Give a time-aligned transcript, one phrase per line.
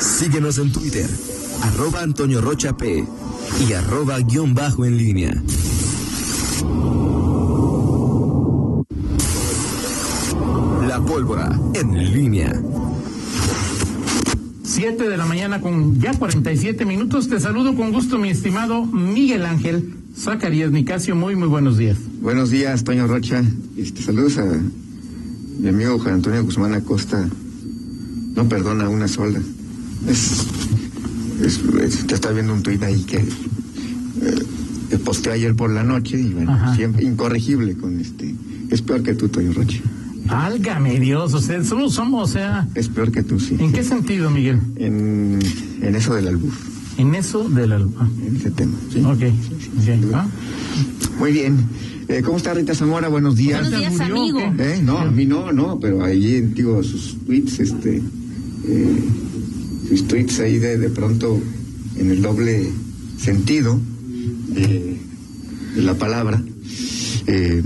[0.00, 1.08] Síguenos en Twitter,
[1.62, 3.04] arroba Antonio Rocha P
[3.68, 5.42] y arroba guion bajo en línea.
[10.88, 12.62] La pólvora en línea.
[14.62, 17.28] 7 de la mañana con ya 47 minutos.
[17.28, 21.14] Te saludo con gusto, mi estimado Miguel Ángel Zacarías Nicasio.
[21.14, 21.98] Muy, muy buenos días.
[22.22, 23.44] Buenos días, Toño Rocha.
[23.76, 24.46] Este, saludos a
[25.58, 27.28] mi amigo Juan Antonio Guzmán Acosta.
[28.34, 29.40] No perdona una sola.
[30.08, 30.46] Es,
[31.42, 36.18] es, es- te está viendo un tuit ahí que eh, posteé ayer por la noche
[36.20, 36.74] y bueno, Ajá.
[36.76, 38.34] siempre incorregible con este.
[38.70, 39.80] Es peor que tú, Toño Rocha.
[40.28, 43.56] Álgame Dios, o sea, solo somos, o sea, Es peor que tú, sí.
[43.58, 44.60] ¿en qué sentido, Miguel?
[44.76, 45.38] En,
[45.82, 46.52] en eso del albur,
[46.98, 48.08] En eso del alma.
[48.26, 48.76] en ese tema.
[48.92, 49.00] ¿sí?
[49.00, 50.28] Ok, ok, ¿ah?
[51.18, 51.56] Muy bien.
[52.08, 53.08] Eh, ¿Cómo está Rita Zamora?
[53.08, 53.60] Buenos días.
[53.70, 54.08] Buenos días.
[54.58, 54.80] ¿Eh?
[54.82, 58.02] No, a mí no, no, pero ahí, digo, sus tweets, este,
[58.66, 59.02] eh,
[59.90, 61.38] sus tweets ahí de, de pronto
[61.96, 62.70] en el doble
[63.18, 63.78] sentido
[64.48, 64.96] de,
[65.74, 66.40] de la palabra.
[67.26, 67.62] Eh,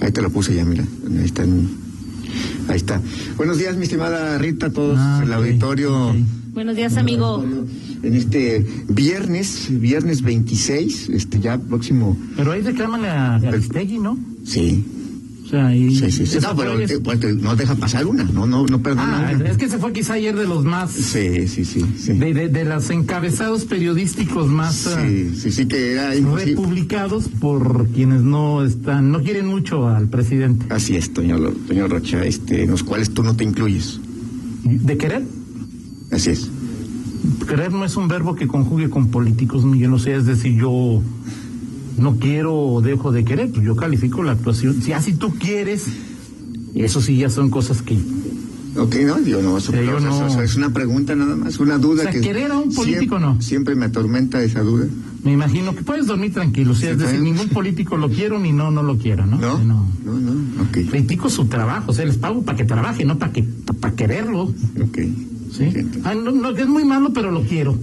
[0.00, 0.84] ahí te lo puse ya, mira,
[1.18, 1.42] ahí está.
[1.44, 3.00] ahí está.
[3.36, 6.08] Buenos días, mi estimada Rita, todos Ah, el ok, auditorio.
[6.08, 6.16] ok.
[6.52, 7.44] Buenos días, amigo.
[8.02, 12.16] En este viernes, viernes 26, este ya próximo.
[12.36, 14.18] Pero ahí reclaman a Aristegui, ¿no?
[14.44, 14.84] Sí,
[15.46, 15.94] O sea, ahí...
[15.94, 16.26] sí, sí.
[16.26, 16.38] sí.
[16.42, 16.72] No, pero
[17.04, 19.48] pues, te- no deja pasar una, no, no, no perdona Ah, una.
[19.48, 20.90] es que se fue quizá ayer de los más...
[20.90, 22.12] Sí, sí, sí, sí.
[22.14, 24.88] De, de, de los encabezados periodísticos más...
[24.88, 30.08] ah, Sí, sí, sí que era republicados por quienes no están, no quieren mucho al
[30.08, 30.66] presidente.
[30.70, 34.00] Así es, Toño, Lo- Toño Rocha, este, en los cuales tú no te incluyes.
[34.64, 35.22] ¿De querer?
[36.10, 36.50] Así es.
[37.48, 41.02] Querer no es un verbo que conjugue con políticos, Miguel, o sea, es decir, yo
[41.98, 44.82] no quiero o dejo de querer, pues yo califico la actuación.
[44.82, 45.84] Si así tú quieres,
[46.74, 47.96] eso sí ya son cosas que...
[48.78, 50.42] Ok, no, yo no, eso, yo no.
[50.42, 52.20] es una pregunta nada más, una duda O sea, que...
[52.20, 53.40] ¿querer a un político siempre, no?
[53.40, 54.86] Siempre me atormenta esa duda.
[55.24, 58.52] Me imagino que puedes dormir tranquilo, o sea, es decir, ningún político lo quiero ni
[58.52, 59.38] no, no lo quiero, ¿no?
[59.38, 59.58] ¿No?
[59.58, 59.86] no.
[60.04, 60.90] No, no, ok.
[60.90, 63.42] Critico su trabajo, o sea, les pago para que trabaje, no para que
[63.80, 64.98] para quererlo, Ok.
[65.52, 65.72] ¿sí?
[66.04, 67.76] Ah, no, es muy malo, pero lo quiero.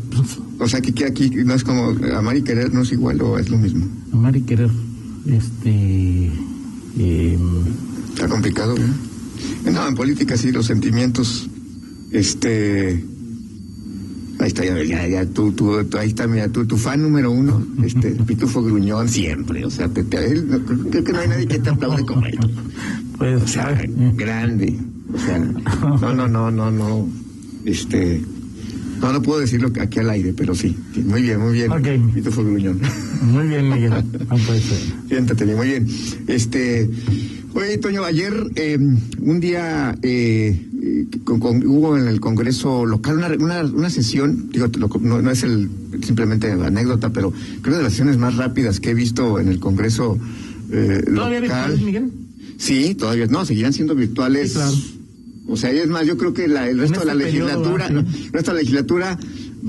[0.64, 3.38] O sea, que, que aquí no es como amar y querer, no es igual o
[3.38, 3.86] es lo mismo.
[4.12, 4.70] Amar y querer,
[5.28, 6.32] este...
[6.98, 7.38] eh,
[8.14, 8.96] Está complicado, ¿verdad?
[9.74, 11.50] No, en política sí, los sentimientos,
[12.12, 13.04] este...
[14.40, 17.32] Ahí está, ya, ya, ya, tú, tú, tú- ahí está, mira, tú, tu fan número
[17.32, 21.20] uno, este, Pitufo Gruñón, siempre, o sea, te, te- él, no, creo, creo que no
[21.20, 22.38] hay nadie que te aplaude como él.
[23.18, 24.78] pues, O sea, eh, grande,
[25.14, 27.08] o sea, no, no, no, no, no,
[27.66, 28.22] este...
[29.04, 31.88] No, no puedo decirlo aquí al aire, pero sí, sí, muy bien, muy bien, Ok.
[32.14, 32.80] Pitufo Gruñón.
[33.24, 33.92] muy bien, Miguel.
[33.92, 34.78] No puede ser.
[35.10, 35.88] Siéntate, muy bien.
[36.28, 36.90] Este,
[37.54, 38.78] oye, Toño, ayer eh,
[39.20, 44.50] un día eh, eh, con- con- hubo en el Congreso local una, una, una sesión,
[44.52, 44.68] digo,
[45.02, 45.70] no, no es el
[46.04, 47.32] simplemente la anécdota, pero
[47.62, 50.18] creo de las sesiones más rápidas que he visto en el Congreso
[50.72, 51.42] eh, ¿Todavía local.
[51.72, 52.12] virtuales, Miguel?
[52.58, 54.54] Sí, todavía no, seguirán siendo virtuales.
[54.54, 54.76] Sí, claro.
[55.48, 57.88] O sea, es más, yo creo que la- el resto de la este periodo, legislatura,
[57.90, 58.06] ¿verdad?
[58.26, 59.20] el resto de la legislatura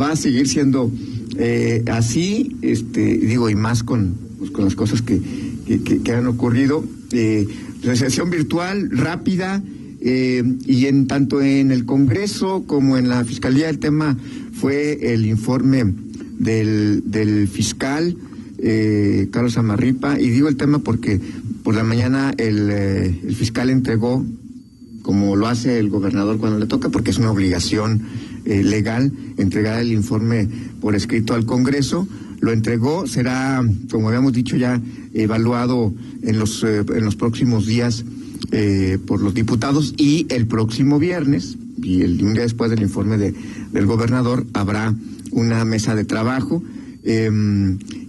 [0.00, 0.90] va a seguir siendo
[1.36, 5.20] eh, así, este, digo, y más con, pues, con las cosas que,
[5.66, 6.84] que, que- que han ocurrido.
[7.10, 7.46] Eh,
[7.82, 9.62] recesión virtual rápida
[10.00, 14.16] eh, y en tanto en el Congreso como en la Fiscalía el tema
[14.52, 15.92] fue el informe
[16.38, 18.16] del, del fiscal
[18.58, 21.20] eh, Carlos Amarripa y digo el tema porque
[21.62, 24.24] por la mañana el, eh, el fiscal entregó
[25.04, 28.00] como lo hace el gobernador cuando le toca, porque es una obligación
[28.46, 30.48] eh, legal entregar el informe
[30.80, 32.08] por escrito al Congreso.
[32.40, 34.80] Lo entregó, será, como habíamos dicho ya,
[35.12, 35.92] evaluado
[36.22, 38.02] en los, eh, en los próximos días
[38.50, 43.18] eh, por los diputados y el próximo viernes, y el, un día después del informe
[43.18, 43.34] de,
[43.72, 44.94] del gobernador, habrá
[45.32, 46.62] una mesa de trabajo.
[47.02, 47.30] eh,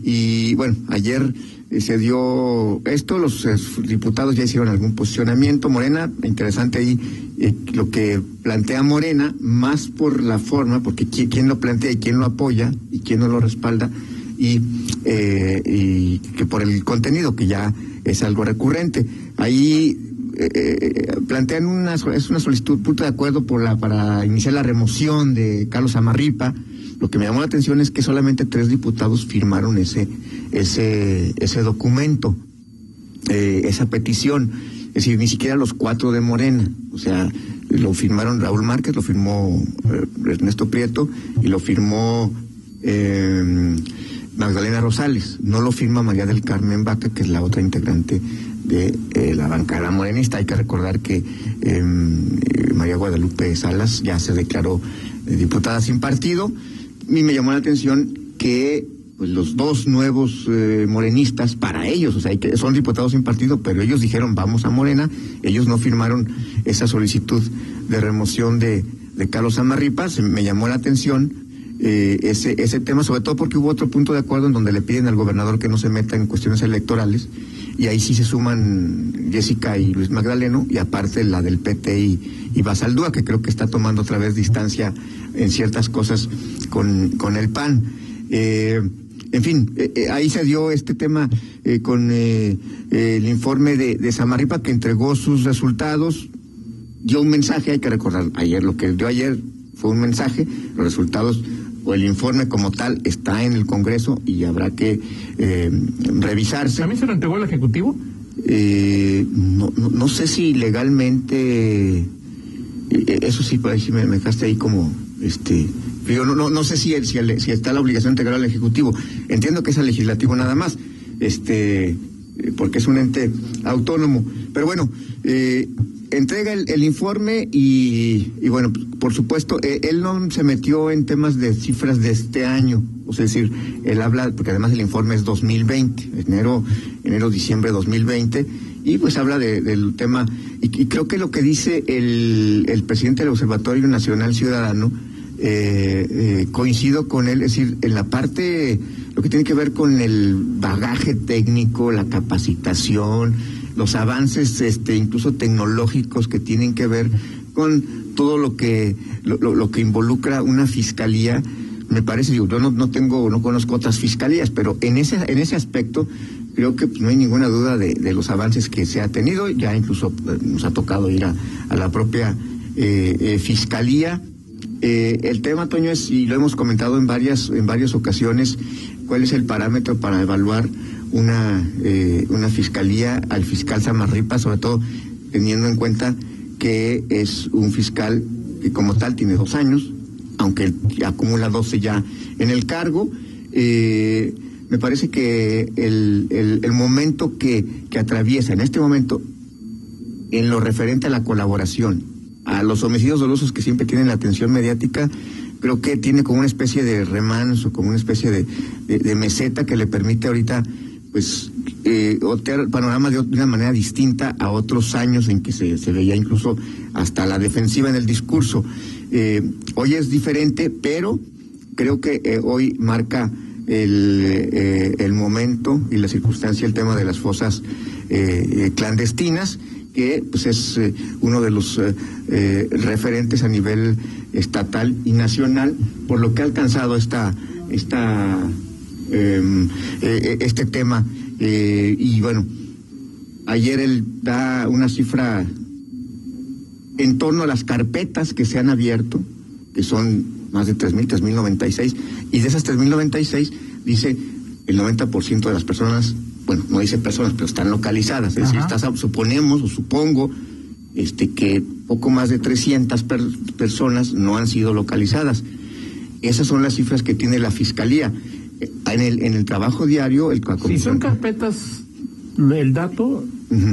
[0.02, 1.34] y bueno, ayer
[1.81, 3.56] se dio esto, los eh,
[3.88, 5.69] diputados ya hicieron algún posicionamiento.
[5.69, 7.00] Morena, interesante ahí
[7.40, 11.97] eh, lo que plantea Morena, más por la forma, porque qui- quién lo plantea y
[11.97, 13.90] quién lo apoya y quién no lo respalda,
[14.38, 14.61] y,
[15.05, 17.73] eh, y que por el contenido, que ya
[18.03, 19.05] es algo recurrente.
[19.38, 19.97] Ahí
[20.38, 24.64] eh, eh, plantean una, es una solicitud, punto de acuerdo por la, para iniciar la
[24.64, 26.53] remoción de Carlos Amarripa.
[27.00, 30.08] Lo que me llamó la atención es que solamente tres diputados firmaron ese,
[30.55, 32.35] ese, ese documento,
[33.29, 34.52] eh, esa petición.
[34.90, 36.69] Es decir, ni siquiera los cuatro de Morena.
[36.91, 37.29] O sea,
[37.69, 39.61] lo firmaron Raúl Márquez, lo firmó
[39.91, 41.09] eh, Ernesto Prieto
[41.41, 42.34] y lo firmó
[42.81, 43.75] eh,
[44.37, 45.37] Magdalena Rosales.
[45.41, 48.22] No lo firma María del Carmen Vaca, que es la otra integrante
[48.63, 50.37] de la bancada morenista.
[50.37, 51.23] Hay que recordar que
[51.61, 51.84] eh,
[52.73, 54.81] María Guadalupe Salas ya se declaró
[55.25, 56.52] diputada sin partido.
[57.07, 62.20] Y me llamó la atención que pues, los dos nuevos eh, morenistas, para ellos, o
[62.20, 65.09] sea, que son diputados sin partido, pero ellos dijeron vamos a Morena,
[65.44, 66.28] ellos no firmaron
[66.66, 67.41] esa solicitud
[67.90, 68.84] de remoción de,
[69.16, 71.32] de Carlos Amarripa, se me llamó la atención
[71.79, 74.82] eh, ese, ese tema, sobre todo porque hubo otro punto de acuerdo en donde le
[74.82, 77.29] piden al gobernador que no se meta en cuestiones electorales,
[77.78, 82.52] y ahí sí se suman Jessica y Luis Magdaleno, y aparte la del PT y,
[82.53, 84.94] y Basaldúa, que creo que está tomando otra vez distancia
[85.34, 86.29] en ciertas cosas
[86.70, 87.84] con, con el PAN.
[88.29, 88.82] Eh,
[89.35, 91.29] en fin, eh, eh, ahí se dio este tema
[91.66, 92.58] eh, con eh,
[92.90, 96.29] el informe de, de Samarripa que entregó sus resultados,
[97.03, 99.37] dio un mensaje, hay que recordar, ayer lo que dio ayer
[99.76, 101.43] fue un mensaje, los resultados
[101.84, 104.99] o el informe como tal está en el Congreso y habrá que
[106.20, 106.79] revisarse.
[106.79, 107.96] ¿También se lo entregó al Ejecutivo?
[108.46, 112.05] Eh, no, no, no sé si legalmente,
[112.90, 114.91] eso sí, por ahí me, me dejaste ahí como,
[115.22, 115.67] este,
[116.13, 117.17] yo no, no, no sé si, el- si,
[117.52, 118.93] está la obligación de integrar al Ejecutivo.
[119.29, 120.78] Entiendo que es al Legislativo nada más,
[121.19, 121.97] este, eh,
[122.55, 123.31] porque es un ente
[123.63, 124.23] autónomo.
[124.53, 124.90] Pero bueno,
[125.23, 125.67] eh,
[126.11, 131.37] entrega el, informe y, y bueno, por supuesto, eh, él no se metió en temas
[131.37, 132.84] de cifras de este año.
[133.07, 133.52] O sea, es decir,
[133.84, 136.63] él habla, porque además el informe es 2020, enero,
[137.03, 138.46] enero, diciembre de 2020,
[138.84, 140.25] y pues habla de- del tema,
[140.61, 144.91] y, y creo que lo que dice el, el presidente del Observatorio Nacional Ciudadano,
[145.47, 148.80] eh, eh, coincido con él, es decir, en la parte,
[149.14, 153.36] lo que tiene que ver con el bagaje técnico, la capacitación,
[153.76, 157.12] los avances, este, incluso tecnológicos que tienen que ver
[157.53, 157.84] con
[158.16, 161.44] todo lo que, lo, que involucra una fiscalía,
[161.90, 165.56] me parece, yo no, no tengo, no conozco otras fiscalías, pero en ese, en ese
[165.56, 166.08] aspecto
[166.56, 169.76] creo que pues, no hay ninguna duda de, los avances que se ha tenido, ya
[169.76, 171.36] incluso eh, nos ha tocado ir a,
[171.70, 172.36] a la propia
[172.76, 174.24] eh, fiscalía.
[174.81, 178.57] Eh, el tema, Toño, es, y lo hemos comentado en varias, en varias ocasiones,
[179.07, 180.67] cuál es el parámetro para evaluar
[181.11, 184.81] una, eh, una fiscalía al fiscal Samarripa, sobre todo
[185.31, 186.16] teniendo en cuenta
[186.59, 188.23] que es un fiscal
[188.61, 189.91] que como tal tiene dos años,
[190.37, 190.73] aunque
[191.05, 192.03] acumula 12 ya
[192.40, 193.09] en el cargo.
[193.52, 194.34] Eh,
[194.69, 199.22] me parece que el, el- el momento que, que atraviesa en este momento
[200.31, 202.03] en lo referente a la colaboración,
[202.46, 205.09] a los homicidios dolosos que siempre tienen la atención mediática,
[205.59, 209.88] creo que tiene como una especie de remanso, como una especie de, meseta que le
[209.88, 210.64] permite ahorita,
[211.12, 211.52] pues,
[211.84, 216.16] eh, voltear el panorama de, una manera distinta a otros años en que se, veía
[216.16, 216.56] incluso
[216.94, 218.64] hasta la defensiva en el discurso.
[219.12, 219.41] Eh,
[219.76, 221.20] hoy es diferente, pero
[221.76, 223.32] creo que eh, hoy marca
[223.66, 227.64] el, eh, el momento y la circunstancia el tema de las fosas
[228.76, 229.58] clandestinas
[229.96, 231.96] que pues es eh, uno de los eh,
[232.28, 233.97] eh, referentes a nivel
[234.34, 235.76] estatal y nacional
[236.08, 237.34] por lo que ha alcanzado esta
[239.12, 239.70] em,
[240.02, 241.06] este tema
[241.40, 242.46] y bueno
[243.46, 245.46] ayer él da una cifra
[246.98, 249.22] en torno a las carpetas que se han abierto,
[249.74, 251.96] que son más de 3.000, 3.096,
[252.32, 253.52] y de esas 3.096
[253.84, 254.16] dice
[254.68, 256.15] el 90% de las personas,
[256.46, 258.75] bueno, no dice personas, pero están localizadas, es decir, Ajá.
[258.75, 260.30] estás- suponemos o supongo
[260.96, 263.22] este, que poco más de 300 per-
[263.58, 265.44] personas no han sido localizadas.
[266.22, 268.12] Esas son las cifras que tiene la Fiscalía.
[268.62, 271.81] Eh, En el, en el trabajo diario, el Si son carpetas,
[272.38, 273.25] el dato,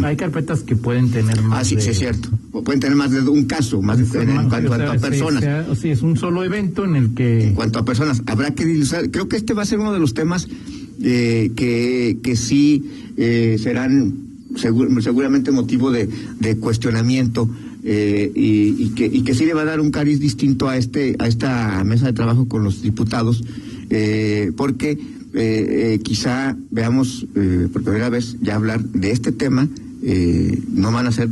[0.04, 1.61] hay carpetas que pueden tener más.
[1.61, 2.28] Ah, sí, de- sí, es cierto.
[2.50, 4.99] O pueden tener más de un caso, más de, en, en cuanto o sea, a
[4.99, 5.42] personas.
[5.42, 7.46] sea- o sea, es un solo evento en el que.
[7.49, 9.11] En cuanto a personas, habrá que dilucidar.
[9.11, 10.49] Creo que este va a ser uno de los temas
[11.02, 12.85] eh, que, que sí
[13.16, 14.14] eh, serán
[14.54, 16.09] segur- seguramente motivo de,
[16.61, 17.49] cuestionamiento
[17.85, 21.16] eh, y, que, y que sí le va a dar un cariz distinto a este
[21.18, 23.42] a esta mesa de trabajo con los diputados,
[23.90, 24.99] eh, porque
[25.35, 27.26] eh, quizá veamos
[27.73, 29.68] por primera vez ya hablar de este tema.
[30.73, 31.28] no van a ser